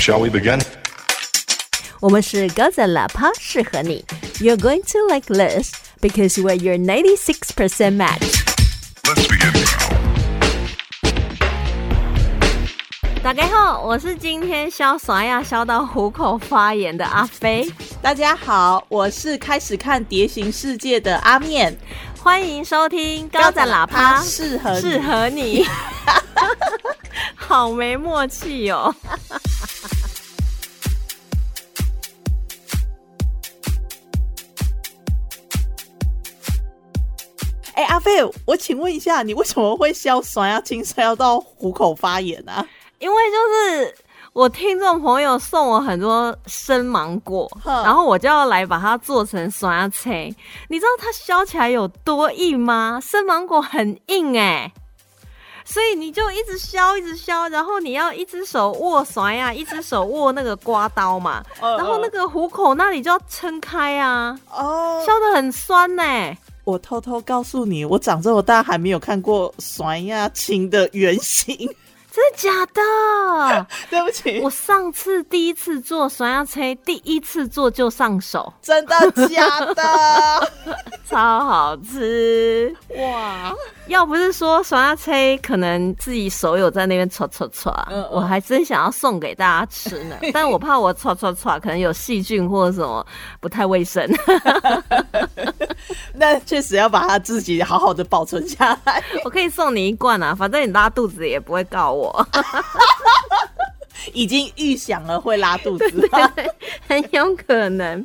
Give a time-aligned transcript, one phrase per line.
[0.00, 0.62] Shall we begin?
[2.00, 4.04] 我们是高赞喇叭，适合你。
[4.38, 8.22] You're going to like this because we're your ninety-six percent match.
[9.02, 9.98] Let's begin now.
[13.22, 17.70] 大家好，我是今天消刷牙消到虎口发炎的阿飞，
[18.00, 21.76] 大家好，我是开始看《蝶形世界》的阿面，
[22.22, 25.66] 欢迎收听高赞喇叭，适合你适合你。
[27.34, 28.94] 好没默契哦。
[37.78, 38.10] 哎、阿飞，
[38.44, 42.66] 我请问一下，你为什么会硝酸要青酸要到虎口发炎啊？
[42.98, 43.94] 因为就是
[44.32, 50.28] 我听众朋友送我很多生芒果，然后我就要来把它做成酸菜。
[50.68, 52.98] 你知道它削起来有多硬吗？
[53.00, 54.72] 生芒果很硬哎、
[55.64, 66.02] 所以你就一直削，一直削，然后你要一只手握酸呀，一只手握那个刮刀嘛，嗯然后那个虎口那里就要撑开啊，哦，削的很酸呢、
[66.68, 71.56] 我偷偷告诉你，我长这么大还没有看过酸呀青的原型。
[72.18, 73.66] 真的假的？
[73.88, 80.52] 对不起，我上次第一次做酸鸭车，第一次做就上手，真的假的？
[81.08, 82.74] 超好吃。
[82.96, 83.54] 哇，
[83.86, 90.16] 要不是说酸鸭车可能自己手有在那边搓搓搓嗯嗯，我还真想要送给大家吃呢。
[90.34, 93.06] 但我怕我搓搓搓可能有细菌或者什么
[93.40, 94.06] 不太卫生。
[96.14, 99.02] 那确实要把它自己好好的保存下来。
[99.24, 102.07] 我可以送你一罐啊，反正你拉肚子也不会告我。
[104.14, 105.90] 已经预想了会拉肚子，
[106.34, 106.50] 对
[106.88, 108.04] 很有可能。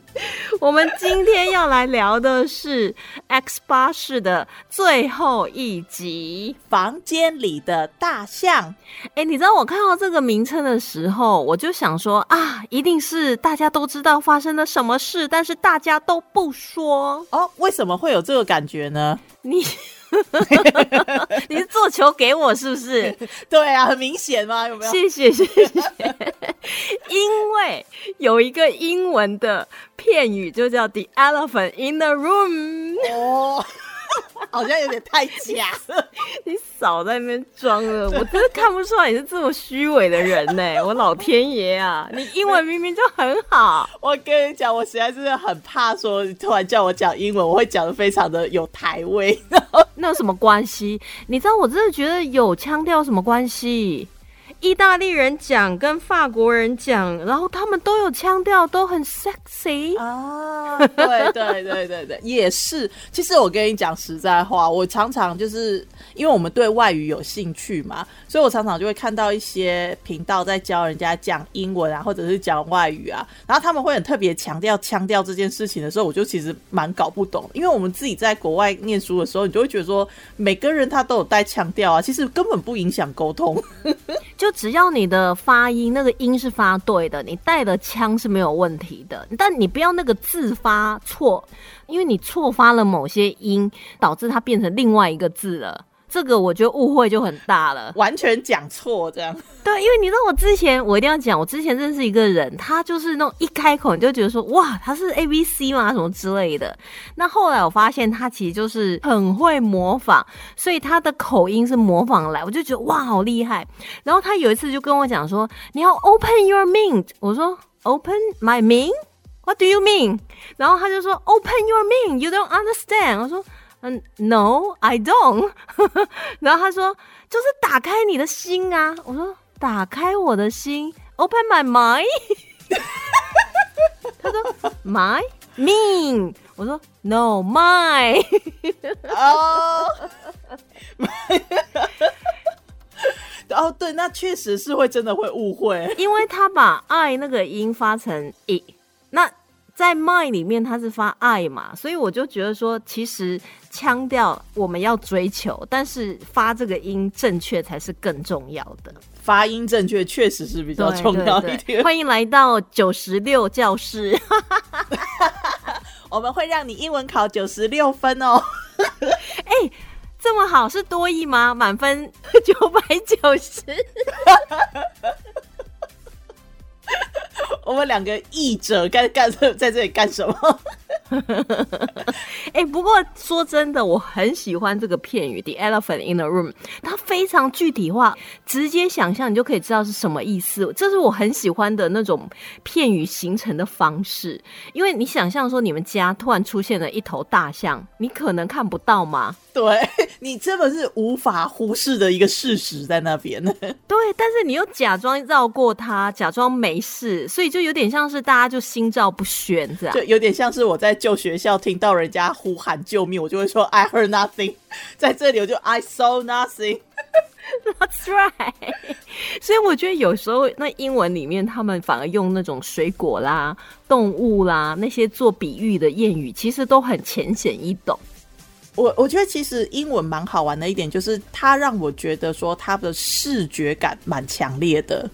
[0.59, 2.93] 我们今天要来聊的是
[3.27, 6.55] X 八式的最后一集。
[6.67, 8.73] 房间里的大象。
[9.15, 17.25] 哎、你知道我看到这个名称的时候，我就想说啊，一定是大家都知道发生了什么事，但是大家都不说。
[17.29, 19.17] 哦，为什么会有这个感觉呢？
[19.43, 19.63] 你
[21.49, 23.15] 你是做球给我是不是？
[23.49, 24.91] 对啊，很明显嘛，有没有？
[24.91, 25.63] 谢谢谢谢。
[27.09, 27.85] 因为
[28.17, 33.63] 有一个英文的片语就叫 “the elephant in the room”，哦，
[34.49, 36.07] 好像有点太假了。
[36.45, 43.89] 你少在那边装了，我真的看不出来你是这么虚伪的人呢、我老天爷啊，你英文明明就很好。
[43.99, 49.37] 我跟你讲，我实在是很怕说，你突然叫我讲英文，我会讲的非常的有台味。
[49.73, 50.99] 哦那有什么关系？
[51.27, 54.07] 你知道我真的觉得有腔调什么关系？
[54.63, 59.99] 意大利人讲跟法国人讲，然后他们都有腔调，都很 sexy。
[59.99, 62.89] 啊，对对对对对，也是。
[63.11, 80.07] 其实我跟你讲实在话，我常常就是因为我们对外语有兴趣嘛，所以我常常就会看到一些频道在教人家讲英文啊，或者是讲外语啊，然后他们会很特别强调腔调这件事情的时候，我就其实蛮搞不懂，因为我们自己在国外念书的时候，你就会觉得说
[80.37, 83.61] 每个人他都有带腔调啊，其实根本不影响沟通。
[84.37, 91.43] 就只要你的发音那个音是发对的，你带的腔是没有问题的，但你不要那个字发错，
[91.87, 93.69] 因为你错发了某些音，
[93.99, 95.85] 导致它变成另外一个字了。
[96.13, 97.91] 这个我觉得误会就很大了。
[97.95, 99.35] 完全讲错这样。
[99.63, 105.91] 对，因为你知道我之前我一定要讲，我之前认识一个人，他就是那种一开口你就觉得说哇，他是 A B C 吗？
[105.91, 106.77] 什么之类的。
[107.15, 110.23] 那后来我发现他其实就是很会模仿，
[110.55, 113.67] 所以他的口音是模仿来，我就觉得哇，好厉害。
[114.03, 118.91] 然后他有一次就跟我讲说，你要 open your mind，我说 open my mind。
[119.45, 120.19] What do you mean？
[120.55, 123.19] 然后他就说 Open your mind, you don't understand。
[123.19, 123.43] 我说
[123.85, 125.51] 嗯，No, I don't。
[126.39, 126.95] 然后他说
[127.29, 128.95] 就是打开你的心啊。
[129.03, 132.05] 我说打开我的心，Open my mind。
[134.23, 135.21] 他说 My
[135.57, 136.33] mean。
[136.55, 138.25] 我说 No, my。
[139.09, 139.85] 哦，
[143.49, 145.93] 哦，对，那确实是会真的会误会。
[145.97, 148.63] 因为他把 I 那个音发成 e，
[149.09, 149.29] 那
[149.75, 153.41] 在 my 里面它是发爱嘛，所以我就觉得说，其实
[153.71, 158.93] 腔调我们要追求，但是发这个音正确才是更重要的。
[159.21, 161.79] 发音正确确实是比较重要对一点。
[161.79, 164.19] 对欢迎来到九十六教室。
[166.09, 168.39] 我们会让你英文考九十六分哦。
[169.01, 169.71] 哎
[170.19, 171.53] 这么好是多益吗？
[171.55, 172.11] 满分
[172.45, 173.61] 九百九十。
[177.65, 180.59] 我们两个译者该干在这里干什么？
[181.09, 181.23] 哎、
[182.53, 186.51] 哎、不过说真的，我很喜欢这个片语 “the elephant in the room”，
[186.81, 188.15] 它非常具体化，
[188.45, 190.71] 直接想象你就可以知道是什么意思。
[190.75, 192.29] 这是我很喜欢的那种
[192.63, 194.41] 片语形成的方式。
[194.73, 199.35] 因为你想象说你们家突然出现了一头大象，你可能看不到吗？
[199.53, 199.77] 对
[200.19, 203.43] 你真的是无法忽视的一个事实在那边。
[203.43, 209.95] 对，但是你又假装绕过它，假装没事，所以就有点像是大家就心照不宣这样。
[209.95, 214.55] 就有点像是我在旧学校听到人家呼喊救命，我就会说 I heard nothing。
[214.95, 216.79] 在这里我就 I saw nothing。
[217.77, 218.53] That's right。
[219.41, 227.99] 所以我觉得有时候那英文里面他们反而用那种水果啦、动物啦那些做比喻的谚语，其实都很浅显易懂。
[228.75, 235.07] 我我觉得其实英文蛮好玩的一点，就是它让我觉得说它的视觉感蛮强烈的，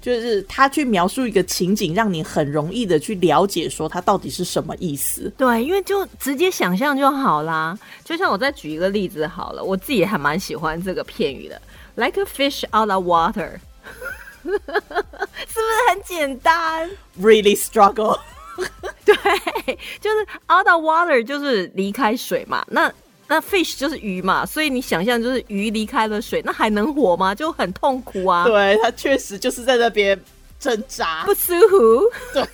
[0.00, 5.32] 就是他去描述一个情景，让你很容易的去了解说它到底是什么意思。
[5.36, 7.78] 对，因为就直接想象就好啦。
[8.04, 11.60] 就像我再举一个例子好了，我自己还蛮喜欢这个片语的
[11.96, 13.52] ，like a fish out of water，
[14.42, 18.18] 是不是很简单？Really struggle。
[19.04, 19.14] 对，
[20.00, 20.20] 就是
[20.52, 22.92] out of water 就是离开水嘛，那
[23.30, 27.32] 那 fish 就是鱼嘛，所以你想象就是鱼离开了水，那还能活吗？
[27.32, 30.20] 就很痛苦啊，对，它确实就是在那边
[30.58, 32.02] 挣扎不，舒服。
[32.34, 32.44] 对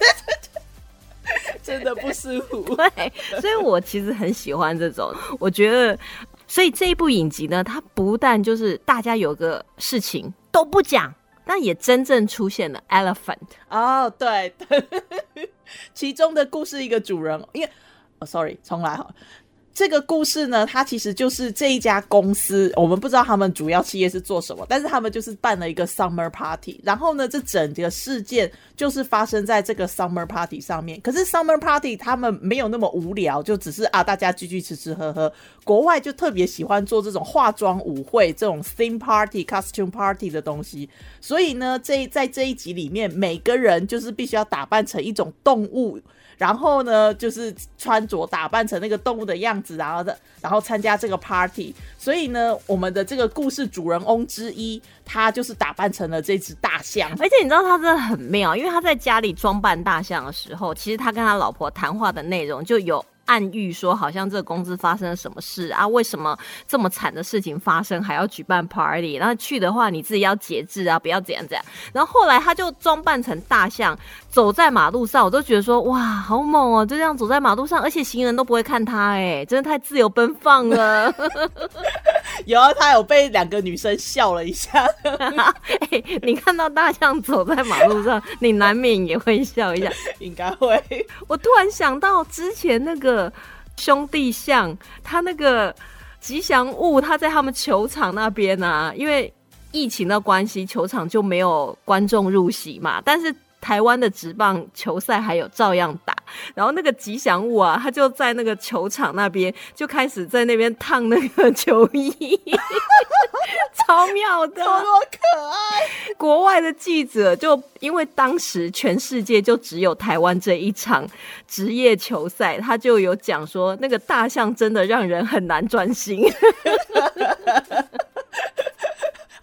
[1.62, 2.62] 真的不舒服。
[2.76, 5.98] 对，所以我其实很喜欢这种，我觉得，
[6.46, 11.10] 所以这一部影集呢，它不但就是大家有个事情都不讲，
[11.46, 13.38] 但也真正出现了 elephant。
[13.70, 15.48] 哦，对对，
[15.94, 17.70] 其中的故事一个主人，因为
[18.18, 19.08] 哦，sorry，重来哈。
[19.76, 30.98] 这个故事呢，它其实就是这一家公司，我们不知道他们主要企业是做什么，但是他们就是办了一个 summer party，然后呢，这整个事件就是发生在这个 summer party 上面。
[31.02, 35.30] 可是 summer party 他们没有那么无聊，就只是啊，大家聚聚吃吃喝喝。
[35.62, 40.88] 国外就特别喜欢做这种化妆舞会、这种 theme party、costume party 的东西，
[41.20, 46.00] 所以呢，这在这一集里面，每个人就是必须要打扮成一种动物。
[46.36, 51.74] 然后呢，就是穿着打扮成那个动物的样子，然后的，然后参加这个 party。
[51.98, 57.10] 所以呢，我们的这个故事主人翁之一，他就是打扮成了这只大象。
[57.18, 65.86] 而且你知道他真的很妙，因为他在家里装扮大象的时候，其实他跟他老婆谈话的内容就有暗喻说，好像这个公司发生了什么事啊？
[65.86, 66.36] 为什么
[66.66, 69.16] 这么惨的事情发生还要举办 party？
[69.16, 71.64] 然后去的话你自己要节制啊，不要怎样怎样。
[71.92, 73.96] 然后后来他就装扮成大象
[74.30, 76.86] 走在马路上，我都觉得说哇，好猛哦！
[76.86, 81.12] 就这样走在马路上，而且行人都不会看他，哎，真的太自由奔放了。
[82.44, 84.84] 有啊，他有被两个女生笑了一下。
[85.90, 89.90] 哎，你看到大象走在马路上，你难免也会笑一下。
[90.18, 90.82] 应该会。
[91.26, 93.15] 我突然想到之前那个
[93.76, 95.74] 兄弟像，他那个
[96.20, 99.32] 吉祥物，他在他们球场那边啊，因为
[99.72, 103.34] 疫情的关系，球场就没有观众入席嘛，但是。
[103.58, 106.14] 台湾的职棒球赛还有照样打，
[106.54, 112.40] 然后那个吉祥物啊，他就在那个球场那边就开始在那边烫那个球衣，
[113.74, 116.14] 超妙的，多么可爱！
[116.16, 121.06] 国外的记者就因为当时全世界就只有台湾这一场
[121.46, 126.24] 职业球赛，他就有讲说那个大象真的让人很难专心，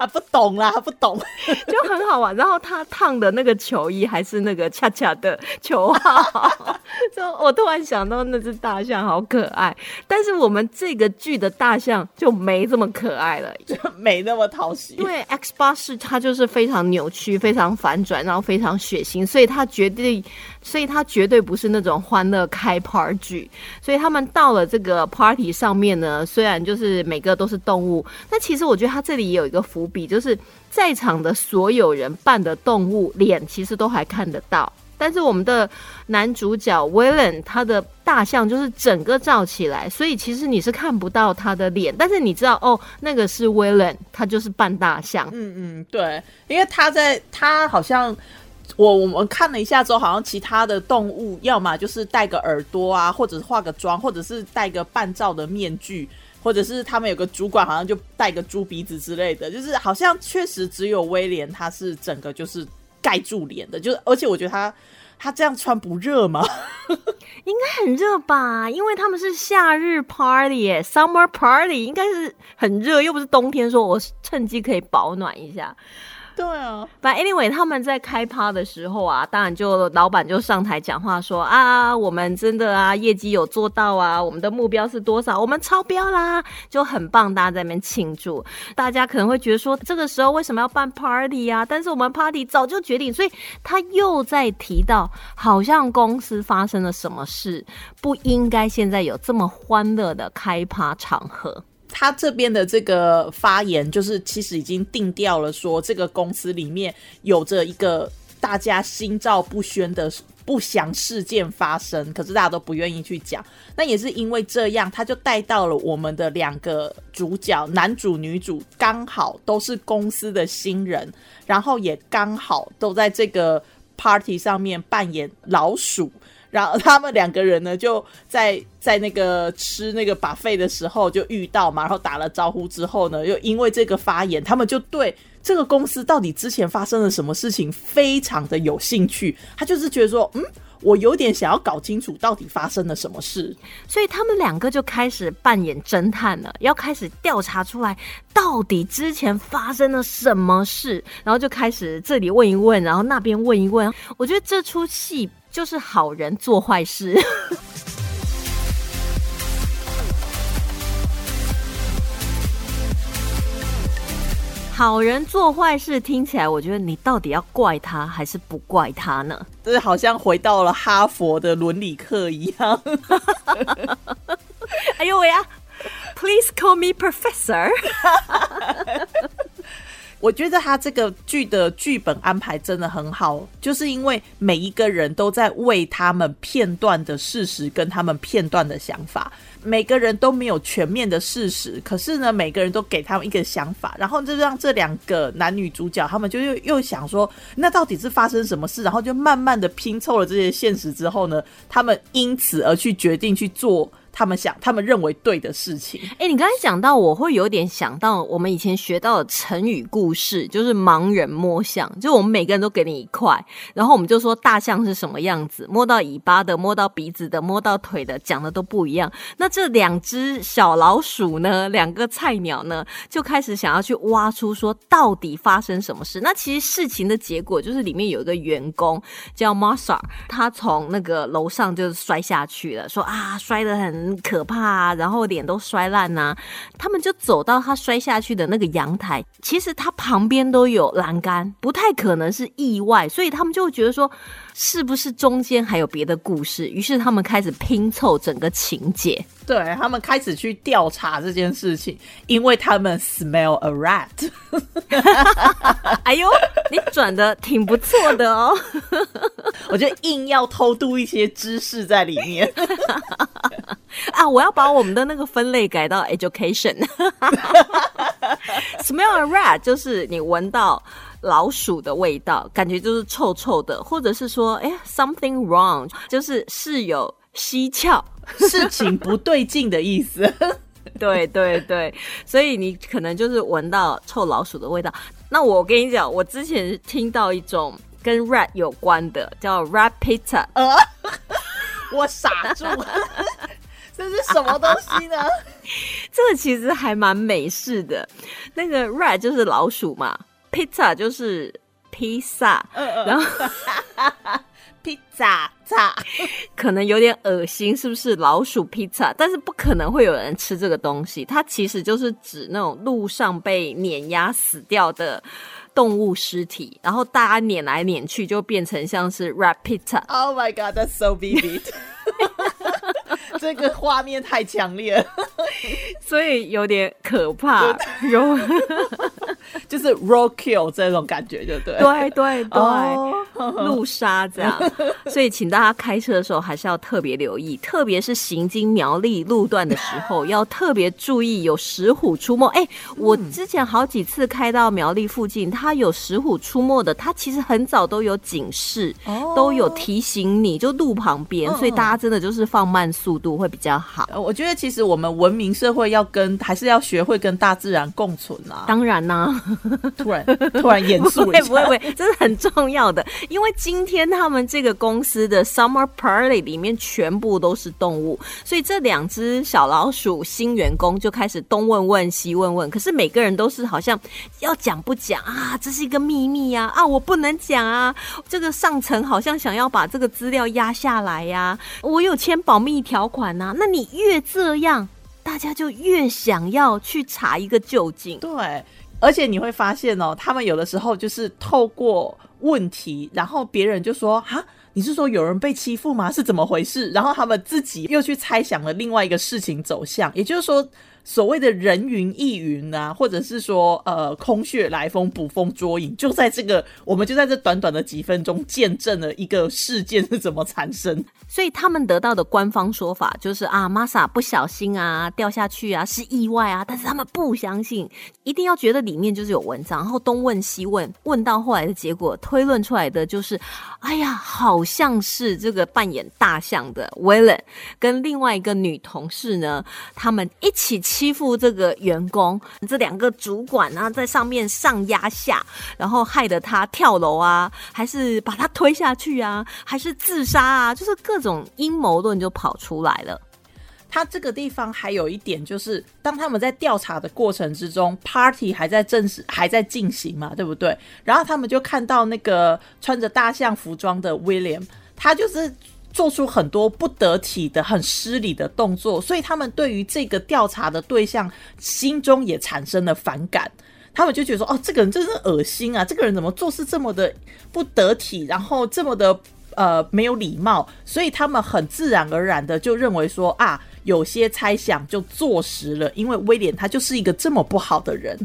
[0.03, 1.17] 他不懂啦，他不懂。
[1.67, 2.35] 就很好玩。
[2.35, 6.51] 然后他烫的那个球衣还是那个恰恰的 球号，
[7.15, 9.75] 就我突然想到那只大象好可爱，
[10.07, 13.53] 但是我们这个剧的大象就没这么可爱了。
[13.65, 14.95] 就没那么讨喜。
[14.95, 20.21] 因为 X 八是它就是非常扭曲、非常反转，然后非常血腥，所以它绝对，
[20.61, 23.51] 所以它绝对不是那种欢乐开 party 剧。
[23.81, 30.37] 所以他们到了这个 party 上面呢，虽然就是每个都是动物，但其实我觉得它这里也有一个伏笔，就是
[30.69, 34.69] 在场的所有人扮的动物脸其实都还看得到。
[34.97, 35.69] 但是我们的
[36.07, 45.29] 男主角 Willen 他的大象就是整个罩起来，所以其实你是看不到他的脸，但是你知道哦，那个是 Willen，他就是扮大象。
[45.31, 48.15] 嗯嗯，对，因为他在他好像。
[48.77, 56.09] 我我们看了一下之后，好像其他的动物要么就是戴个耳朵啊，或者是化个妆，或者是戴个半罩的面具，
[56.43, 62.67] 或者是他们有个主管好像就戴个猪鼻子之类的，就是好像确实只有威廉他是整个就是
[63.01, 64.73] 盖住脸的，就是而且我觉得他
[65.17, 66.45] 他这样穿不热吗？
[67.45, 68.69] 应该很热吧？
[68.69, 75.75] 因为他们是夏日 party，summer party 应该是很热，又不是冬天，说我趁机可以保暖一下。
[76.35, 85.39] 对啊，反正 anyway，他们在开趴的时候啊，当然就老板就上台讲话说啊，我们真的啊，业绩有做到啊，我们的目标是多少？
[85.39, 88.43] 我们超标啦，就很棒，大家在那边庆祝。
[88.75, 91.63] 大家可能会觉得说，这个时候为什么要办 party 啊？
[91.65, 93.31] 但是我们 party 早就决定，所以
[93.63, 97.63] 他又在提到，好像公司发生了什么事，
[98.01, 101.63] 不应该现在有这么欢乐的开趴场合。
[101.95, 110.11] 他这边的这个发言，就是其实已经定调了，说这个公司里面有着一个大家心照不宣的
[110.43, 113.45] 不祥事件发生，可是大家都不愿意去讲。
[113.75, 121.13] 那也是因为这样，他就带到了我们的两个主角，男主女主刚好都是公司的新人，
[121.45, 123.63] 然后也刚好都在这个
[123.95, 126.11] party 上面扮演老鼠。
[126.53, 139.35] 然后他们两个人呢，就在在那个吃那个把费的时候就遇到嘛，然后打了招呼之后呢，又因为这个发言，他们就对这个公司到底之前发生了什么事情非常的有兴趣。
[139.57, 140.43] 他就是觉得说，嗯，
[140.81, 143.57] 我有点想要搞清楚到底发生了什么事。
[143.87, 147.97] 所以他们两个就开始扮演侦探了，要开始调查出来
[148.31, 153.91] 到底之前发生了什么事，然后就开始这里问一问，然后那边问一问。
[154.17, 155.27] 我觉得这出戏。
[155.53, 157.15] 就是好人做坏事，
[164.75, 169.45] 好人做坏事听起来，我觉得你到底要怪他还是不怪他呢？
[169.63, 172.81] 这好像回到了哈佛的伦理课一样。
[174.97, 175.37] 哎呦喂呀
[176.15, 177.69] ！Please call me professor。
[180.23, 189.29] 我觉得他这个剧的剧本安排真的很好，就是因为每一个人都在为他们片段的事实跟他们片段的想法，
[189.63, 198.81] 每个人都没有全面的事实，可是呢，每个人都给他们一个想法，然后就让这两个男女主角他们就又又想说，那到底是发生什么事？
[198.81, 203.91] 然后就慢慢的拼凑了这些现实之后呢，他们因此而去决定去做。
[204.15, 205.99] 他们想，他们认为对的事情。
[206.19, 211.91] 哎，你刚才讲到，我会有点想到我们以前学到的成语故事，就是盲人摸象。
[211.99, 213.43] 就我们每个人都给你一块，
[213.73, 219.11] 然后我们就说大象是什么样子，摸到尾巴的，摸到鼻子的，摸到腿的，讲的都不一样。
[219.37, 226.19] 那这两只小老鼠呢，两个菜鸟呢，就开始想要去挖出说到底发生什么事。
[226.21, 229.01] 那其实事情的结果就是里面有一个员工
[229.33, 234.02] 叫 m a s a 他从那个楼上就摔下去了，说啊，摔得很。
[234.03, 236.35] 很可怕，啊然后脸都摔烂呐。
[236.77, 244.09] 他们就走到他摔下去的那个阳台，其实他旁边都有栏杆，不太可能是意外，所以他们就觉得说，
[244.53, 246.67] 是不是中间还有别的故事？
[246.67, 249.23] 于是他们开始拼凑整个情节。
[249.45, 254.29] 对他们开始去调查这件事情，因为他们 smell a rat。
[256.03, 256.29] 哎呦，
[256.71, 258.57] 你转的挺不错的哦。
[259.69, 262.51] 我就硬要偷渡一些知识在里面。
[264.13, 266.75] 啊，我要把我们的那个分类改到 education。
[268.81, 270.81] smell a rat 就是你闻到
[271.21, 278.03] 老鼠的味道，感觉就是臭臭的，或者是说，哎，something wrong，就是是有蹊跷。
[278.37, 280.33] 事情不对劲的意思，
[280.97, 281.93] 对对对，
[282.25, 284.89] 所以你可能就是闻到臭老鼠的味道。
[285.27, 290.45] 那我跟你讲，我之前听到一种跟 rat 有关的，叫 rat pizza。
[290.53, 290.73] 呃，
[291.91, 292.87] 我傻住了，
[293.95, 295.17] 这是什么东西呢？
[296.11, 298.07] 这个其实还蛮美式的。
[298.53, 300.17] 那个 rat 就是老鼠嘛
[300.51, 301.53] ，pizza 就是
[301.91, 303.25] 披萨，然后。
[304.83, 305.95] 披萨，炸，
[306.57, 309.13] 可能有点恶心，是不是老鼠披萨？
[309.17, 315.23] 但是不可能会有人吃这个东西，它其实就是指那种路上被碾压死掉的
[315.73, 320.01] 动物尸体，然后大家碾来碾去，就变成像是 rap pizza。
[320.07, 321.61] Oh my god, that's so vivid！
[323.39, 325.05] 这个画面太强烈了，
[325.99, 327.75] 所以有点可怕。
[329.73, 334.55] 就是 roadkill 这种感觉，就对，对对对，路杀这样。
[335.09, 342.47] 所以，请大家开车的时候还是要特别留意，特别是行经苗栗路段的时候，要特别注意有石虎出没。
[342.49, 348.95] 哎，我之前好几次开到苗栗附近，它有石虎出没的，它其实很早都有警示，
[349.35, 351.51] 都有提醒你，就路旁边。
[351.55, 354.07] 所以大家真的就是放慢速度会比较好。
[354.15, 358.65] 我觉得其实我们文明社会要跟，还是要学会跟大自然共存啊。
[358.67, 359.33] 当然呢。
[359.97, 373.99] 突然突然严肃了一下，会 不会不会，这是很重要的，因为今天他们这个公司的 Summer Party 里面全部都是动物，所以这两只小老鼠新员工就开始东问问西问问，可是每个人都是好像
[374.39, 377.95] 要讲不讲啊，这是一个秘密呀啊我不能讲啊，
[378.27, 384.87] 这个上层好像想要把这个资料压下来呀、我有签保密条款呐、那你越这样。
[385.25, 388.61] 大家就越想要去查一个究竟，对，
[389.03, 394.43] 而且你会发现哦，他们有的时候就是透过问题，然后别人就说哈。
[394.75, 396.11] 你是说有人被欺负吗？
[396.11, 396.89] 是怎么回事？
[396.89, 400.67] 然后他们自己又去猜想了另外一个事情走向，也就是说，
[401.03, 411.03] 所谓的人云亦云啊，或者是说呃空穴来风、捕风捉影，就在这个我们就在这短短的几分钟见证了一个事件是怎么产生。
[411.27, 417.89] 所以他们得到的官方说法就是啊，Masa 不小心啊掉下去啊是意外啊，但是他们不相信，
[418.23, 423.39] 一定要觉得里面就是有文章，然后东问西问，问到后来的结果推论出来的就是，
[423.79, 427.43] 哎呀，好像是这个扮演大象的 w i l l e n
[427.79, 435.43] 跟另外一个女同事呢，他们一起欺负这个员工，这两个主管啊在上面上压下，
[435.75, 443.19] 然后害得他跳楼啊，还是把他推下去啊，还是自杀啊，就是各种阴谋论就跑出来了。
[443.89, 450.77] 他这个地方还有一点就是，当他们在调查的过程之中，party 还在正式还在进行嘛，对不对？
[451.03, 454.63] 然后他们就看到那个穿着大象服装的 William，
[454.95, 455.51] 他就是
[455.93, 463.49] 做出很多不得体的、很失礼的动作，所以他们对于这个调查的对象心中也产生了反感。
[463.93, 465.85] 他们就觉得说，哦，这个人真是恶心啊！
[465.85, 467.13] 这个人怎么做事这么的
[467.51, 469.17] 不得体，然后这么的
[469.55, 478.17] 呃没有礼貌，所以他们很自然而然的就认为说啊，有些猜想就坐实了，因为威廉他就是一个这么不好的人。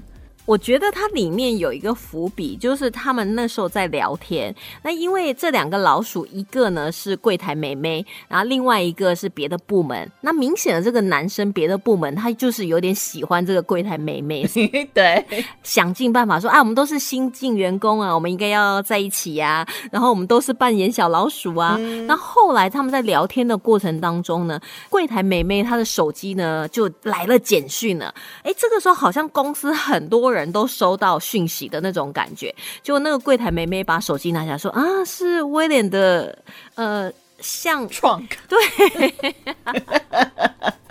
[0.49, 4.55] 我觉得它里面有一个伏笔，就是他们那时候在聊天。
[4.83, 10.11] 那因为这两个老鼠，一个呢是柜台妹妹，然后另外一个是别的部门。
[10.23, 14.43] 那明显的这个男生别的部门，他就是有点喜欢这个柜台妹妹，
[14.95, 15.23] 对，
[15.62, 21.76] 想尽办法说啊，我们都是新进员工啊，我们应该要在一起呀、然后我们都是扮演小老鼠啊。
[22.07, 28.14] 那后来他们在聊天的过程当中呢，柜台妹妹她的手机呢就来了简讯了。
[28.45, 32.54] 哎，这个时候好像公司很多人都收到讯息的那种感觉。
[32.83, 36.37] 结果那个柜台妹妹把手机拿下来说啊，是威廉的
[36.75, 38.28] 呃像 trunk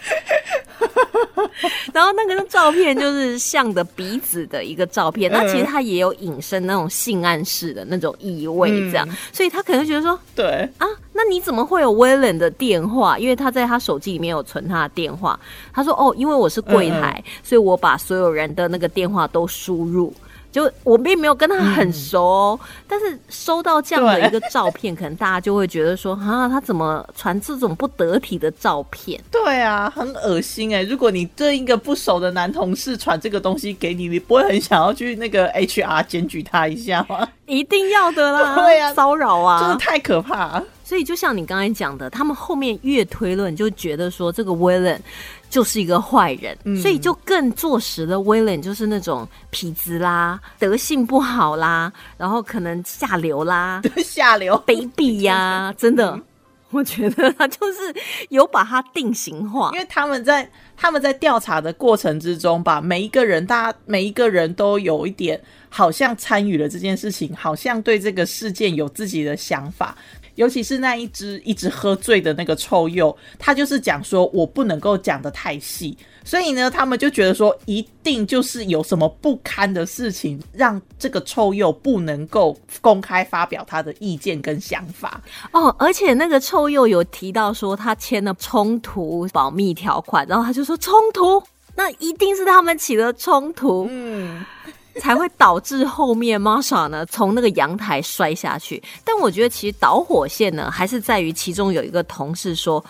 [1.92, 13.18] 然后那个照片就是像的鼻子的一个照片，那其实它也有隐申那种性暗示的那种意味，这样，所以他可能觉得说对，啊，那你怎么会有威廉的电话？
[13.18, 15.38] 因为他在他手机里面有存他的电话。
[15.72, 20.12] 他说哦，因为我是柜台，所以我把所有人的那个电话都输入。
[20.52, 29.20] 就我并没有跟他很熟哦，但是收到这样的一个照片，可能大家就会觉得说 啊，他怎么传这种不得体的照片？
[29.30, 37.28] 对啊，很恶心哎、如果你对一个不熟的男同事传这个东西给你，你不会很想要去那个 HR 检举他一下吗？
[37.46, 40.64] 一定要的啦， 对啊骚扰啊，真的太可怕了。
[40.84, 45.00] 所以就像你刚才讲的，他们后面越推论，就觉得说这个威廉
[45.50, 56.18] 就是一个坏人，所以就更坐实了威廉就是那种痞子啦、德性不好啦，然后可能下流啦、 下流，卑鄙呀、 真的。
[56.70, 57.92] 我觉得他就是
[58.28, 69.98] 有把它定型化因，为他们在他们在调查的过程之中吧，每一个人，大家每一个人都有一点好像参与了这件事情，好像对这个事件有自己的想法。
[70.40, 85.20] 尤其是那一只一直喝醉的那个臭鼬，他就是讲说我不能够讲的太细，所以呢，他们就觉得说一定就是有什么不堪的事情，让这个臭鼬不能够公开发表他的意见跟想法。
[85.52, 91.42] 哦，而且那个臭鼬有提到说他签了冲突保密条款，然后他就说冲突，
[91.76, 94.42] 那一定是他们起了冲突，嗯，
[94.96, 98.82] 才会导致后面玛莎呢从那个阳台摔下去。
[99.04, 102.84] 但我觉得其实导火线呢，还是在于其中有一个同事说。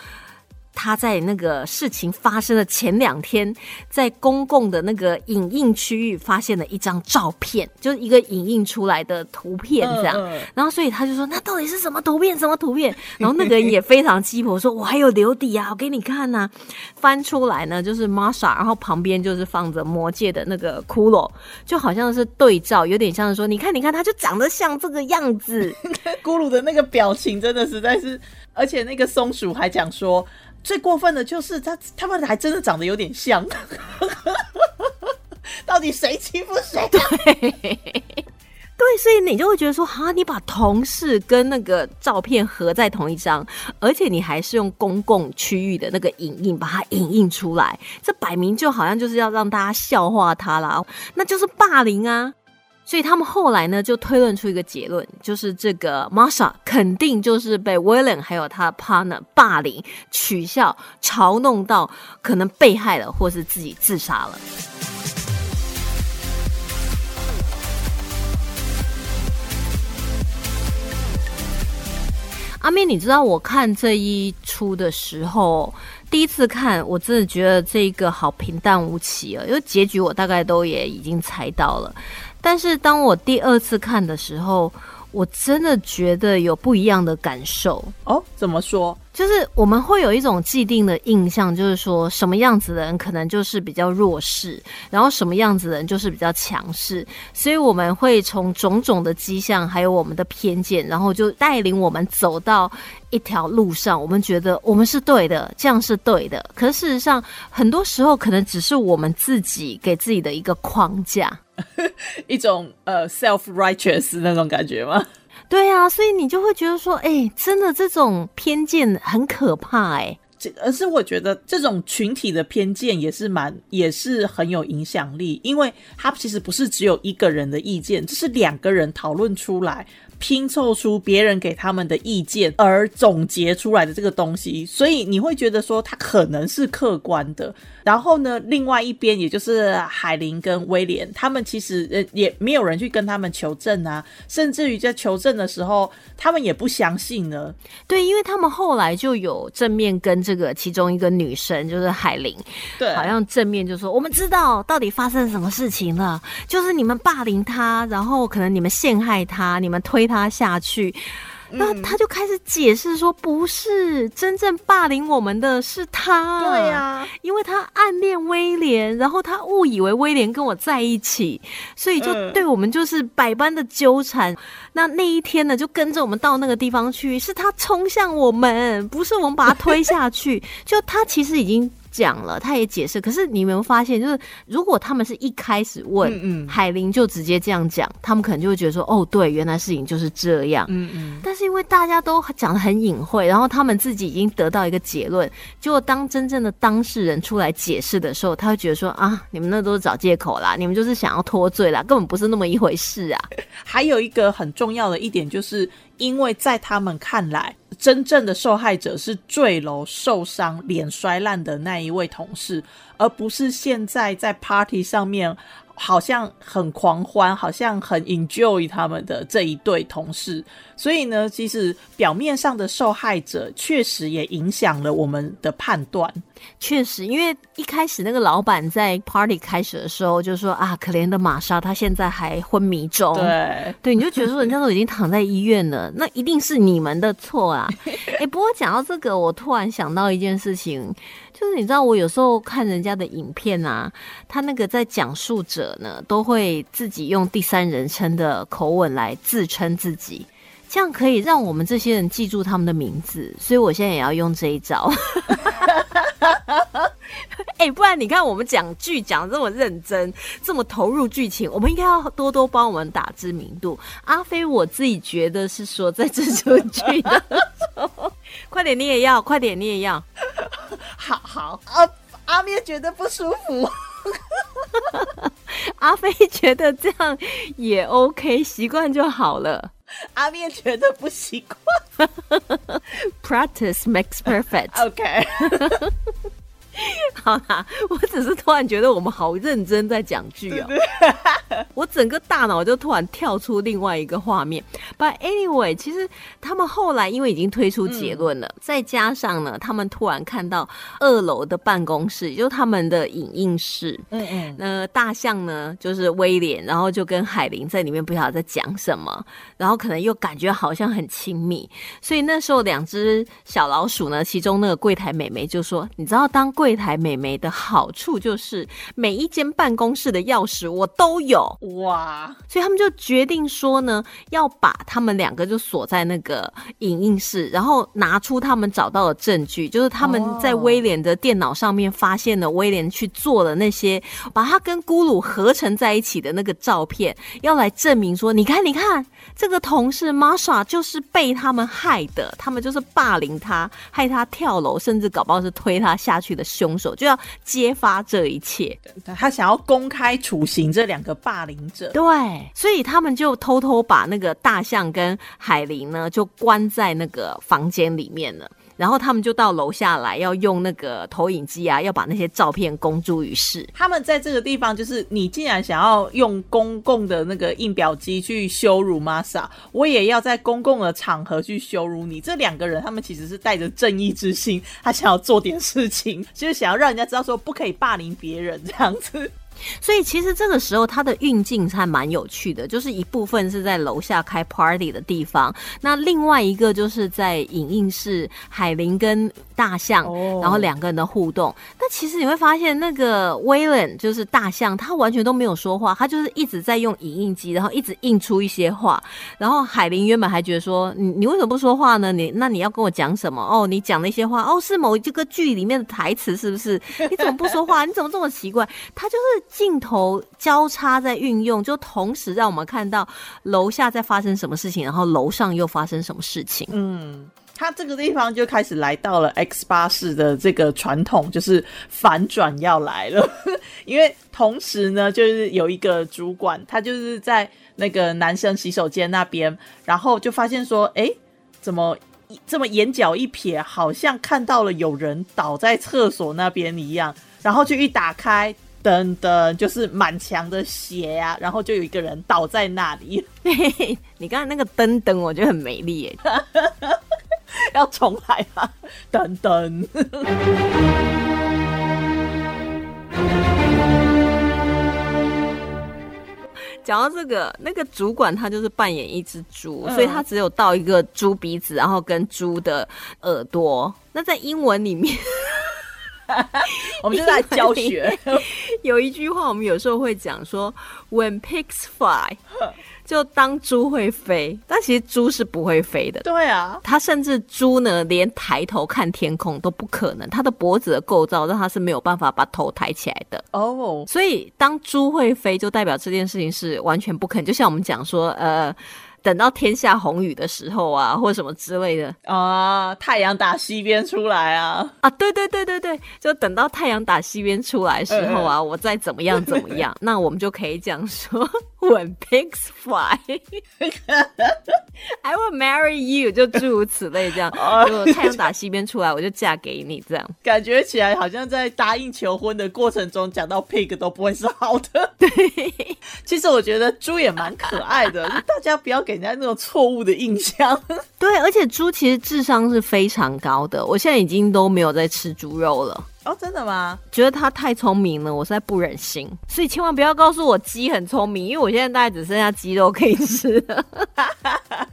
[0.75, 3.55] 他在那个事情发生的前两天，
[3.89, 10.17] 在公共的那个影印区域发现了一张照片，就是一个影印出来的图片这样。
[10.17, 12.39] 嗯嗯然后所以他就说：“那到底是什么图片？
[12.39, 16.49] 什么图片？”然后那个人也非常鸡婆，说：“我还有留底啊，我给你看呐、
[16.97, 21.31] 翻出来呢，就是 Marsha，然后旁边就是放着魔界的那个骷髅，
[21.67, 25.75] 就好像是对照，有点像是说：“你看，你看，他就长得像这个样子。
[26.23, 28.21] 咕噜的那个表情真的实在是，
[28.53, 30.25] 而且那个松鼠还讲说，
[30.63, 33.45] 最过分的就是他他们还真的长得有点像，
[35.67, 36.89] 到底谁欺负谁？
[36.91, 37.01] 对，
[38.97, 43.47] 所以你就会觉得说，哈，你把同事跟那个照片合在同一张，
[43.79, 50.83] 而且你还是用公共区域的那个影印把它影印出来，这摆明就好像就是要让大家笑话他啦，
[51.15, 52.33] 那就是霸凌啊。
[52.85, 61.89] 所以他们后来呢，就推论出一个结论，就是这个 Masha 肯定就是被 William 还有他的 partner 霸凌、取笑、嘲弄到，
[62.21, 64.39] 可能被害了，或是自己自杀了。
[72.63, 75.73] 阿妹，你知道我看这一出的时候，
[76.11, 81.95] 第一次看，我真的觉得这个好平淡无奇啊，因为结局我大概都也已经猜到了。
[82.41, 84.73] 但是当我第二次看的时候，
[85.13, 88.23] 我真的觉得有不一样的感受哦。
[88.37, 88.97] 怎么说？
[89.13, 102.71] 就是我们会有一种既定的印象，就是说什么样子的人可能就是比较弱势，然后什么样子的人就是比较强势，所以我们会从种种的迹象，还有我们的偏见，然后就带领我们走到
[103.11, 106.49] 一条路上，我们觉得我们是对的，这样是对的。
[106.55, 111.37] 可是事实上，很多时候可能只是我们自己给自己的一个框架。
[112.27, 115.05] 一种呃 self righteous 那种感觉吗？
[115.51, 120.17] 对啊，所以你就会觉得说，哎，真的这种偏见很可怕，哎。
[120.39, 129.87] 这而是我觉得这种群体的偏见也是蛮也是很有影响力，因为它其实不是只有一个人的意见，这是两个人讨论出来。
[130.21, 137.53] 拼凑出别人给他们的意见而总结出来的这个东西，所以你会觉得说它可能是客观的。
[137.83, 147.53] 然后呢，另外一边也就是海林跟威廉，他们其实呃也没有人去跟他们求证啊，甚至于在求证的时候，他们也不相信呢。
[147.87, 152.37] 对，因为他们后来就有正面跟这个其中一个女生，就是海林，
[152.79, 160.10] 对，好像正面就说我们知道到底发生什么事情了，就是你们霸凌他，然后可能你们陷害他，你们推。
[160.11, 160.95] 他下去，
[161.53, 171.41] 那他就开始解释说，不是真正霸凌我们的是他，对呀，因为他暗恋威廉，然后他误以为威廉跟我在一起，
[171.75, 174.37] 所以就对我们就是百般的纠缠。
[174.73, 180.43] 那那一天呢，就跟着我们到那个地方去，是他冲向我们，不是我们把他推下去。
[180.65, 181.71] 就他其实已经。
[181.91, 183.01] 讲了，他也解释。
[183.01, 191.21] 可是你有没有发现，就是如果他们是一开始问海林，就直接这样讲，他们可能就会觉得说：“哦，对，原来事情就是这样。”嗯嗯。
[191.23, 203.21] 但是因为大家都讲的很隐晦，然后他们自己已经得到一个结论，结果当真正的当事人出来解释的时候，他会觉得说：“啊，你们那都是找借口啦，你们就是想要脱罪啦，根本不是那么一回事啊。”
[203.65, 207.55] 还有一个很重要的一点，就是因为在他们看来。
[207.81, 212.63] 真正的受害者是坠楼受伤、脸摔烂的那一位同事，
[212.99, 215.35] 而不是现在在 party 上面
[215.83, 220.45] 好像很狂欢、好像很 enjoy 他们的这一对同事。
[220.77, 226.13] 所以呢，其实表面上的受害者确实也影响了我们的判断。
[226.59, 233.15] 确实，因为一开始那个老板在 party 开始的时候就说啊，可怜的玛莎，她现在还昏迷中。
[233.15, 237.69] 对，对，你就觉得说人家都已经躺在医院了， 那一定是你们的错啊！
[238.21, 240.95] 哎，不过讲到这个，我突然想到一件事情，
[241.41, 243.91] 就是你知道，我有时候看人家的影片啊，
[244.29, 250.27] 他那个在讲述者呢，都会自己用第三人称的口吻来自称自己。
[250.69, 254.93] 这样可以让我们这些人记住他们的名字，所以我现在也要用这一招。
[257.57, 263.79] 哎，不然你看我们讲剧讲这么认真，这么投入剧情，我们应该要多多帮我们打知名度。
[264.05, 267.25] 阿飞，我自己觉得是说在这出剧的，
[268.49, 270.03] 快点你也要，快点你也要。
[271.11, 271.91] 好好，阿
[272.27, 273.69] 阿咩觉得不舒服，
[275.81, 277.19] 阿飞觉得这样
[277.57, 279.73] 也 OK，习惯就好了。
[280.15, 281.45] 阿面觉得不习
[281.97, 282.09] 惯，
[283.23, 284.71] Practice makes perfect。
[284.87, 285.27] OK。
[287.23, 290.67] 好啦，我只是突然觉得我们好认真在讲剧哦，
[291.75, 294.63] 我整个大脑就突然跳出另外一个画面。
[294.99, 296.09] But anyway，其实
[296.41, 300.67] 他们后来因为已经推出结论了，再加上呢，他们突然看到
[300.99, 303.99] 二楼的办公室，也就是他们的影印室。
[304.11, 304.57] 嗯嗯。
[304.59, 309.23] 那大象呢，就是威廉，然后就跟海林在里面不晓得在讲什么，
[309.59, 311.69] 然后可能又感觉好像很亲密，
[312.01, 321.45] 所以那时候两只小老鼠呢，其中那个柜台美眉就说：“你知道当柜。”柜台美眉的好处就是每一间办公室的钥匙我都有，
[321.83, 334.01] 哇，所以他们就决定说呢，要把他们两个就锁在那个影印室，然后拿出他们找到的证据，就是他们在威廉的电脑上面发现了威廉去做的那些，
[334.33, 339.05] 把他跟咕噜合成在一起的那个照片，要来证明说，你看，你看，
[339.35, 348.79] 这个同事 Marsha 就是被他们害的，他们就是霸凌他，害他跳楼，甚至搞不好是推他下去的凶手，就要揭发这一切。
[349.17, 351.91] 他想要公开处刑这两个霸凌者。
[351.93, 352.03] 对，
[352.55, 358.51] 所以他们就偷偷把那个大象跟海林呢，就关在那个房间里面了。
[358.81, 363.69] 然后他们就到楼下来，要用那个投影机啊，要把那些照片公诸于世。
[363.75, 372.23] 他们在这个地方，就是你竟然想要用公共的那个印表机去羞辱 Masa，我也要在公共的场合去羞辱你。
[372.23, 379.31] 这两个人，他们其实是带着正义之心，他想要做点事情，就是想要让人家知道说不可以霸凌别人这样子。
[379.81, 391.55] 所以其实这个时候它的运镜还蛮有趣的，就是一部分是在楼下开 party 的地方，那另外一个就是在影印室，海林跟大象，然后两个人的互动。
[391.77, 399.03] 但其实你会发现，那个威廉就是大象，他完全都没有说话，他就是一直在用影印机，然后一直印出一些话。
[399.37, 402.11] 然后海林原本还觉得说，你你为什么不说话呢？
[402.11, 403.43] 你那你要跟我讲什么？
[403.43, 406.81] 哦，你讲那些话，哦，是某这个剧里面的台词是不是？
[407.11, 407.85] 你怎么不说话？
[407.85, 408.67] 你怎么这么奇怪？
[408.95, 409.21] 他就是。
[409.51, 413.07] 镜头交叉在运用，就同时让我们看到
[413.43, 416.67] 楼下在发生什么事情，然后楼上又发生什么事情。
[416.71, 417.29] 嗯，
[417.61, 423.31] 他这个地方就开始来到了 X 八式的这个传统，就是反转要来了。
[423.85, 427.47] 因为同时呢，就是有一个主管，他就是在
[427.77, 431.07] 那个男生洗手间那边，然后就发现说，哎，
[431.61, 431.95] 怎么
[432.47, 438.55] 这么眼角一瞥，好像看到了有人倒在厕所那边一样，然后就一打开。
[438.83, 443.23] 噔噔，就是满墙的血呀，然后就有一个人倒在那里。
[444.17, 446.19] 你刚才那个噔噔，我觉得很美丽耶，
[447.75, 448.69] 要重来吗？
[449.11, 449.89] 等等。
[456.83, 462.89] 讲到这个，那个主管他就是扮演一只猪，所以他只有到一个猪鼻子，然后跟猪的
[463.21, 463.95] 耳朵。
[464.13, 465.17] 那在英文里面。
[467.03, 468.17] 我们就在教学。
[468.83, 470.73] 有一句话，我们有时候会讲说
[471.11, 472.37] ：“When pigs fly，
[473.11, 476.21] 就当猪会飞。”但其实猪是不会飞的。
[476.21, 480.29] 对啊，它甚至猪呢，连抬头看天空都不可能。
[480.31, 483.45] 它的脖子的构造让它是没有办法把头抬起来的。
[483.51, 487.45] 哦，所以当猪会飞，就代表这件事情是完全不可能。
[487.45, 488.75] 就像我们讲说，呃。
[489.23, 501.47] 等到天下红雨的时候啊，或什么之类的啊，太阳打西边出来啊啊，对对对对对，就等到太阳打西边出来时候啊，我再怎么样怎么样， 那我们就可以讲说，
[501.81, 503.91] When pigs fly，I
[505.35, 507.51] will marry you，就诸如此类这样。
[507.89, 510.31] 如果太阳打西边出来，我就嫁给你这样。
[510.43, 515.13] 感觉起来好像在答应求婚的过程中讲到 pig 都不会是好的。
[515.19, 515.29] 对，
[516.25, 519.01] 其实我觉得猪也蛮可爱的，大家不要。
[519.11, 520.81] 给人家那种错误的印象，
[521.19, 523.85] 对，而且猪其实智商是非常高的。
[523.85, 526.05] 我现在已经都没有在吃猪肉了。
[526.25, 526.97] 哦，真的吗？
[527.11, 529.29] 觉得它太聪明了，我实在不忍心。
[529.49, 533.85] 所以千万不要告诉我鸡很聪明，因为我现在大概只剩下鸡肉可以吃了。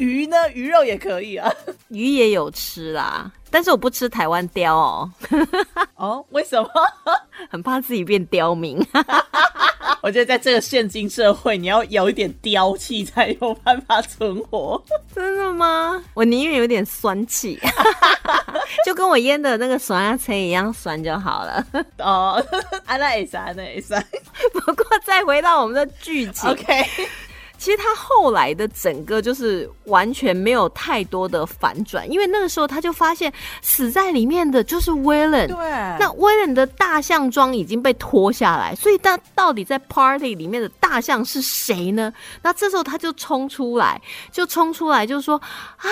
[0.00, 0.36] 鱼呢？
[0.54, 1.52] 鱼肉也可以啊，
[1.88, 3.30] 鱼也有吃啦。
[3.50, 5.10] 但是我不吃台湾雕哦。
[5.96, 6.68] 哦，为什么？
[7.50, 8.84] 很怕自己变刁民。
[10.02, 14.82] 我觉得在这个现今社会，你要有一点刁气才有办法存活。
[15.14, 16.02] 真的吗？
[16.14, 17.58] 我宁愿有点酸气，
[18.86, 21.66] 就跟我腌的那个酸鸭菜一样酸就好了。
[21.98, 22.42] 哦，
[22.86, 24.02] 啊，那也酸，那也酸。
[24.52, 26.86] 不过再回到我们的剧情，OK。
[27.60, 35.46] 其实他后来的整个就是完全没有太多的反转，因为那个时候他就发现死在里面的就是威廉。
[35.46, 35.56] 对，
[35.98, 42.10] 那威廉的大象装已经被脱下来，所以他到底在 party 里面的大象是谁呢？
[42.40, 44.00] 那这时候他就冲出来，
[44.32, 45.36] 就冲出来就说
[45.76, 45.88] ：“啊，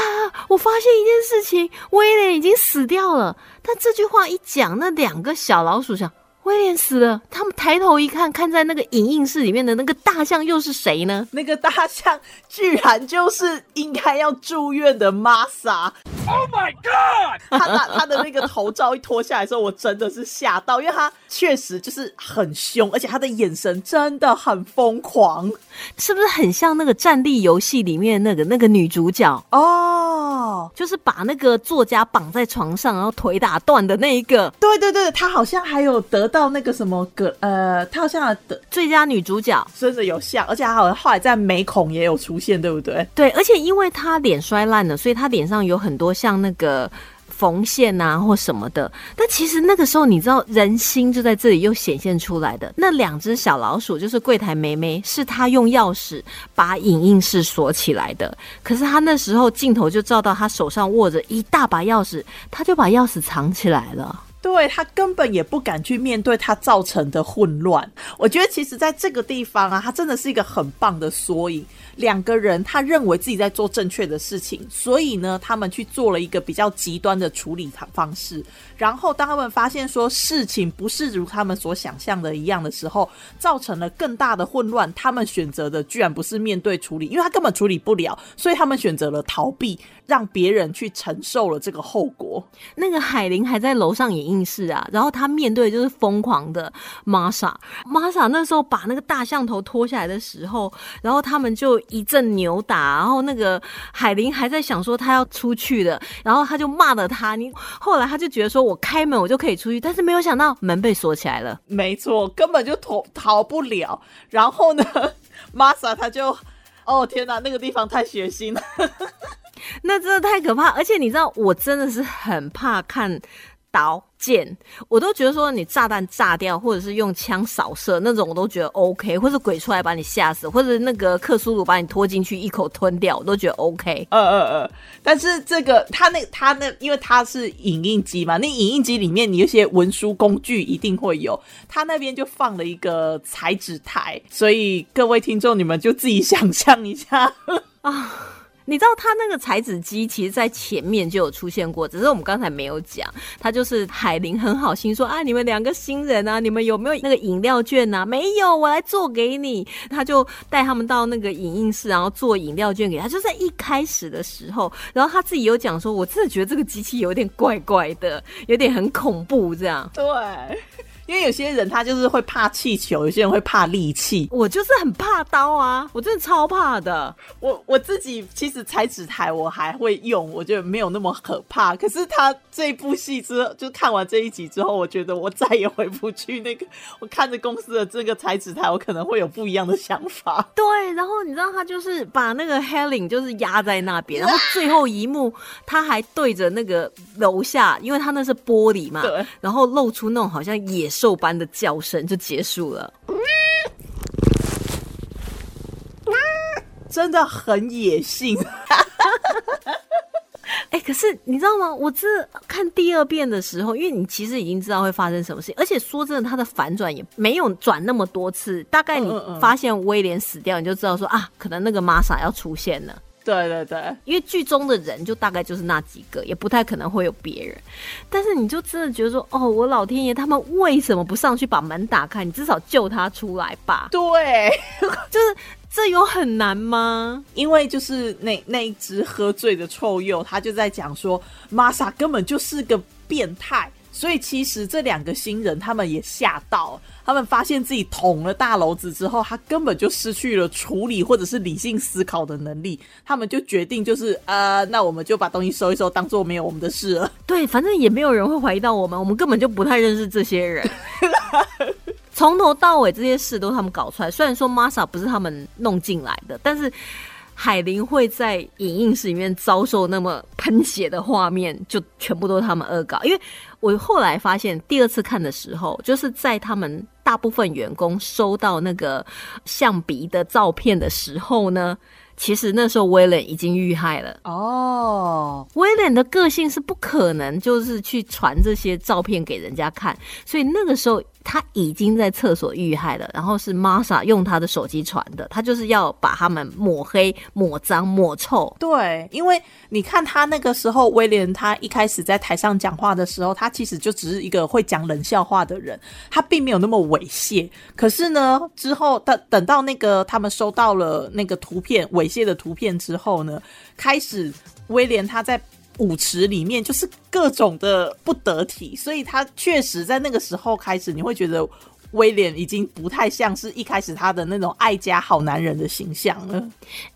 [0.48, 6.10] 我发现一件事情，威廉已经死掉了。”但这句话一讲，那两个小老鼠想。
[6.48, 11.28] 威廉死了，他们抬头一看，看在那个影印室里面的那个大象又是谁呢？
[11.32, 15.92] 那个大象居然就是应该要住院的玛莎。
[16.26, 17.40] Oh my god！
[17.50, 25.50] 他把他的那个头罩一脱下来的时候，我真的是吓到，因为他确实就是很凶，而且他的眼神真的很疯狂，
[25.98, 30.17] 是不是很像那个战地游戏里面那个那个女主角哦？
[30.48, 39.66] 哦，就是把那个作家绑在床上，然后腿打断的那一个对对对，他好像还有得到那个什么个呃，他好像得最佳女主角。
[39.78, 43.06] 真的有像，而且还好像后来在美孔也有出现，对不对？
[43.14, 46.90] 对，而且因为她脸摔烂了，所以她脸上有很多像那个。
[47.38, 52.74] 缝线啊，或什么的，但其实那个时候，你知道人心就在这里又显现出来的。
[52.76, 56.20] 那两只小老鼠就是柜台妹妹，是她用钥匙
[56.56, 58.36] 把影印室锁起来的。
[58.64, 64.24] 可是她那时候镜头就照到她手上握着一大把钥匙，她就把钥匙藏起来了。
[64.40, 67.90] 对他根本也不敢去面对他造成的混乱。
[68.16, 71.64] 我觉得其实在这个地方啊，他真的是一个很棒的缩影。
[71.96, 78.44] 两个人他认为自己在做正确的事情，所以呢，他们去做了一个比较极端的处理方式。
[78.76, 84.92] 然后当他们发现说事情不是如他们所想象的一样的时候，造成了更大的混乱。
[84.94, 92.46] 他们选择的居然不是面对处理，因为他根本处理不了，所以他们选择了逃避，让别人去承受了这个后果。
[92.76, 96.70] 那个海玲还在楼上影印室啊，然后他面对就是疯狂的
[97.04, 97.58] 玛莎。
[97.86, 101.78] 玛莎那时候把那个大象头脱下来的时候，然后他们就。
[101.88, 103.60] 一阵扭打，然后那个
[103.92, 107.34] 海林还在想说他要出去的，然后他就骂了他。
[107.34, 111.58] 你后来他就觉得说我开门我就可以出去，但是没有想到门被锁起来了。
[111.66, 113.98] 没错，根本就逃逃不了。
[114.28, 114.84] 然后呢，
[115.52, 116.36] 玛莎他就，
[116.84, 118.60] 哦天哪，那个地方太血腥了，
[119.82, 120.68] 那真的太可怕。
[120.70, 123.18] 而且你知道，我真的是很怕看。
[123.70, 124.56] 刀剑，
[124.88, 134.06] 我都觉得说你炸弹炸掉，或者是用枪扫射那种，我都觉得 OK，或者鬼出来把你吓死，或者那个克苏鲁把你拖进去一口吞掉，我都觉得 OK。
[134.10, 134.70] 呃呃呃，
[135.02, 147.32] 但是这个他那他那，因为他是影印机嘛，那影印机里面你有些文书工具一定会有，他那边就放了一个裁纸台，所以各位听众你们就自己想象一下
[147.82, 148.34] 啊。
[148.68, 153.08] 你知道他那个裁纸机，其实在前面就有出现过，只是我们刚才没有讲。
[153.40, 158.04] 他就是海玲很好心说啊，你们两个新人啊，你们有没有那个饮料券啊？
[158.04, 159.66] 没有，我来做给你。
[159.88, 163.08] 他就带他们到那个影印室，然后做饮料券给他。
[163.08, 169.90] 就在一开始的时候，然后他自己有讲说，我真的觉得这个机器有点怪怪的，有点很恐怖这样。
[169.94, 170.04] 对。
[171.08, 174.28] 因为有些人他就是会怕气球，有些人会怕利器。
[174.30, 177.16] 我就是很怕刀啊，我真的超怕的。
[177.40, 181.74] 我我自己其实裁纸台我还会用，我觉得没有那么可怕。
[181.74, 186.66] 可是他这部戏之后，就看完这一集之后，我觉得我再也回不去那个。
[187.00, 190.46] 我看着公司的这个裁纸台，我可能会有不一样的想法。
[190.54, 195.32] 对，然后你知道他就是把那个 Helen 就是压在那边，然后最后一幕
[195.64, 200.86] 他还对着那个楼下，因为他那是玻璃嘛，对，然后露出那种好像野。
[200.98, 202.92] 兽般的叫声就结束了，
[206.90, 208.36] 真的很野性。
[210.70, 211.72] 哎，可是你知道吗？
[211.72, 212.06] 我这
[212.48, 218.64] 看第二遍的时候，因为你其实已经知道会发生什么事情，而且说真的，它的反转也没有转那么多次。
[218.64, 219.08] 大概你
[219.40, 223.00] 发现威廉死掉，你就知道说啊，可能那个玛莎要出现了。
[223.28, 227.54] 对对对，因为剧中的人就大概就是那几个，也不太可能会有别人。
[228.08, 232.24] 但是你就真的觉得说，哦，我老天爷，他们为什么不上去把门打开？
[232.24, 233.88] 你至少救他出来吧。
[233.92, 234.50] 对，
[235.10, 235.36] 就是
[235.70, 237.22] 这有很难吗？
[237.34, 243.70] 因为就是那那一只喝醉的臭鼬，他就在讲说，玛莎根本就是个变态。
[243.98, 257.10] 所以其实这两个新人他们也吓到，他们发现自己捅了大篓子之后，他根本就失去了处理或者是理性思考的能力，他们就决定就是呃，那我们就把东西收一收，当做没有我们的事了。
[257.26, 260.64] 对，反正也没有人会怀疑到我们，我们根本就不太认识这些人，
[262.14, 264.08] 从头到尾这些事都是他们搞出来。
[264.08, 266.72] 虽然说玛莎不是他们弄进来的，但是。
[267.40, 273.00] 海玲会在影印室里面遭受那么喷血的画面，就全部都是他们恶搞。
[273.04, 273.20] 因为
[273.60, 279.06] 我后来发现，第二次看的时候，就是在他们大部分员工收到那个
[279.44, 281.78] 象鼻的照片的时候呢。
[282.20, 285.46] 其实那时候威廉已经遇害了哦。
[285.54, 289.96] 威廉的个性是不可能就是去传这些照片给人家看，
[290.26, 293.08] 所以那个时候他已经在厕所遇害了。
[293.12, 298.56] 然后是玛莎用他的手机传的，他就是要把他们抹黑、抹脏、抹臭。
[298.58, 305.78] 对，因为你看他那个时候，威廉他一开始在台上讲话的时候，他其实就只是一个会讲冷笑话的人，
[306.10, 307.48] 他并没有那么猥亵。
[307.76, 312.08] 可是呢，之后等等到那个他们收到了那个图片猥。
[312.08, 313.38] 亵的图片之后呢，
[313.76, 314.32] 开始
[314.68, 315.38] 威廉他在
[315.78, 321.48] 舞池里面就是各种的不得体，所以他确实在那个时候开始，你会觉得
[321.92, 326.38] 威廉已经不太像是一开始他的那种爱家好男人的形象了。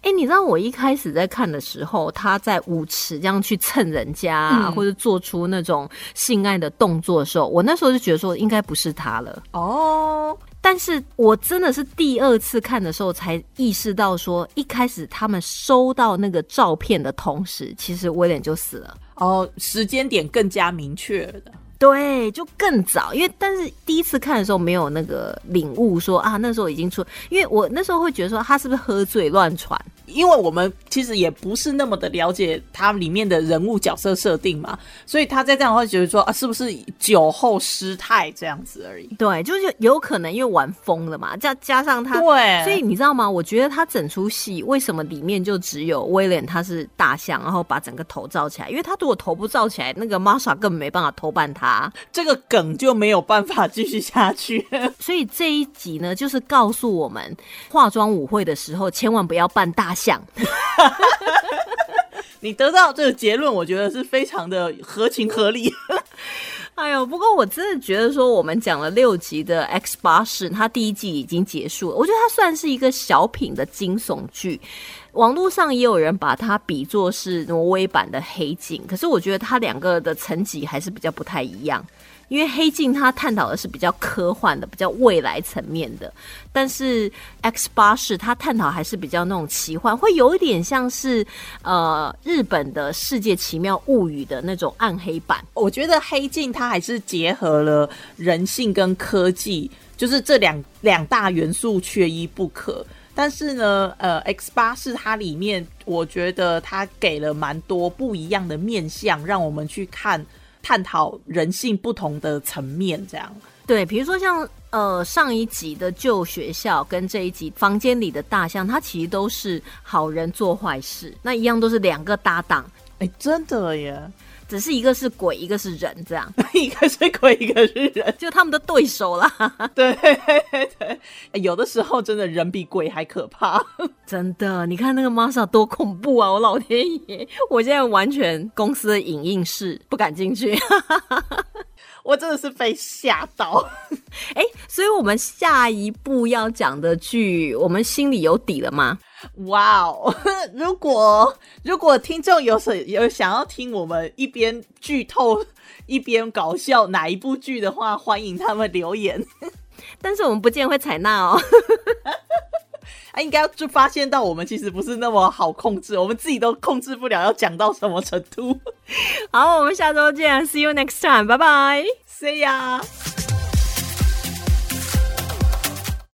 [0.02, 9.42] 哎、你知道我一开始在看的时候，他在舞池这样去蹭人家、啊，嗯或者做出那种性爱的动作的时候，我那时候就觉得说应该不是他了。
[9.52, 18.96] 哦，但是我真的是第二次看的时候才意识到说，一开始他们收到那个照片的同时，其实威廉就死了。
[19.16, 21.52] 哦，时间点更加明确了。
[21.82, 29.76] 对，就更早，因为但是第一次看的时候没有那个领悟说啊，那时候已经出，因为我那时候会觉得说他是不是喝醉乱传，
[30.06, 39.08] 因为我们其实也不是那么的了解他里面的人物角色设定嘛，所以他在这样会觉得说啊，是不是酒后失态这样子而已？
[39.18, 43.28] 对，就是有可能因为玩疯了嘛，加加上他，对，所以你知道吗？
[43.28, 48.70] 我觉得他整出戏为什么里面就只有威廉他是大象，然后把整个头罩起来？
[48.70, 51.71] 因为他如果头不罩起来，那个 Marsha 根本没办法偷办他。
[52.10, 54.66] 这个梗就没有办法继续下去。
[54.98, 57.36] 所以这一集呢，就是告诉我们，
[57.68, 60.20] 化妆舞会的时候千万不要扮大象。
[62.40, 65.72] 你得到这个结论，我觉得是非常的合情合理。
[66.74, 71.96] 哎呦，不过我真的觉得说，我们讲了六集的《X 巴士》，它第一季已经结束了。
[71.96, 74.60] 我觉得它算是一个小品的惊悚剧。
[75.12, 81.84] 网络上也有人把它比作是挪威版的《黑镜》，可是我觉得它两个的层级还是比较不太一样。
[82.28, 86.10] 因为《黑镜》它探讨的是比较科幻的、比较未来层面的，
[86.50, 87.10] 但是
[87.42, 91.26] 《X 巴士》它探讨还是比较那种奇幻，会有一点像是
[91.60, 95.44] 呃日本的《世界奇妙物语》的那种暗黑版。
[95.52, 102.82] 我觉得《黑镜》它还是结合了人性跟科技，就是这两两大元素缺一不可。
[103.14, 110.24] 但是呢，呃，X 八是它里面，我觉得它给了蛮多不一样的面向，让我们去看
[110.62, 113.34] 探讨人性不同的层面，这样。
[113.66, 122.64] 对，比如说像呃上一集的旧学校跟这一集房间里的大象，它其实都是好人做坏事，那一样都是两个搭档，
[122.98, 124.00] 哎，真的耶，
[124.52, 128.14] 只是一个是鬼，一个是人，这样 一个是鬼，一个是人。
[128.18, 129.32] 就他们的对手啦。
[129.74, 129.96] 对
[130.78, 133.64] 对，有的时候真的人比鬼还可怕。
[134.04, 136.30] 真的，你看那个 Masa 多恐怖啊！
[136.30, 140.54] 我老天爷，我现在完全公司的影印室不敢进去。
[142.04, 143.66] 我真的是被吓到。
[144.34, 148.98] 哎，所以我们下一步要讲的剧，我们心里有底了吗？
[149.46, 150.14] 哇哦！
[150.54, 155.44] 如果如果听众有什有想要听我们一边剧透
[155.86, 159.24] 一边搞笑哪一部剧的话，欢迎他们留言。
[160.00, 161.40] 但是我们不见会采纳哦。
[163.12, 168.58] 啊，应该就发现到我们其实不是那么好控制，我们自己都控制不了要讲到什么程度。
[169.30, 171.84] 好，我们下周见，See you next time，拜拜。
[172.08, 173.41] See ya。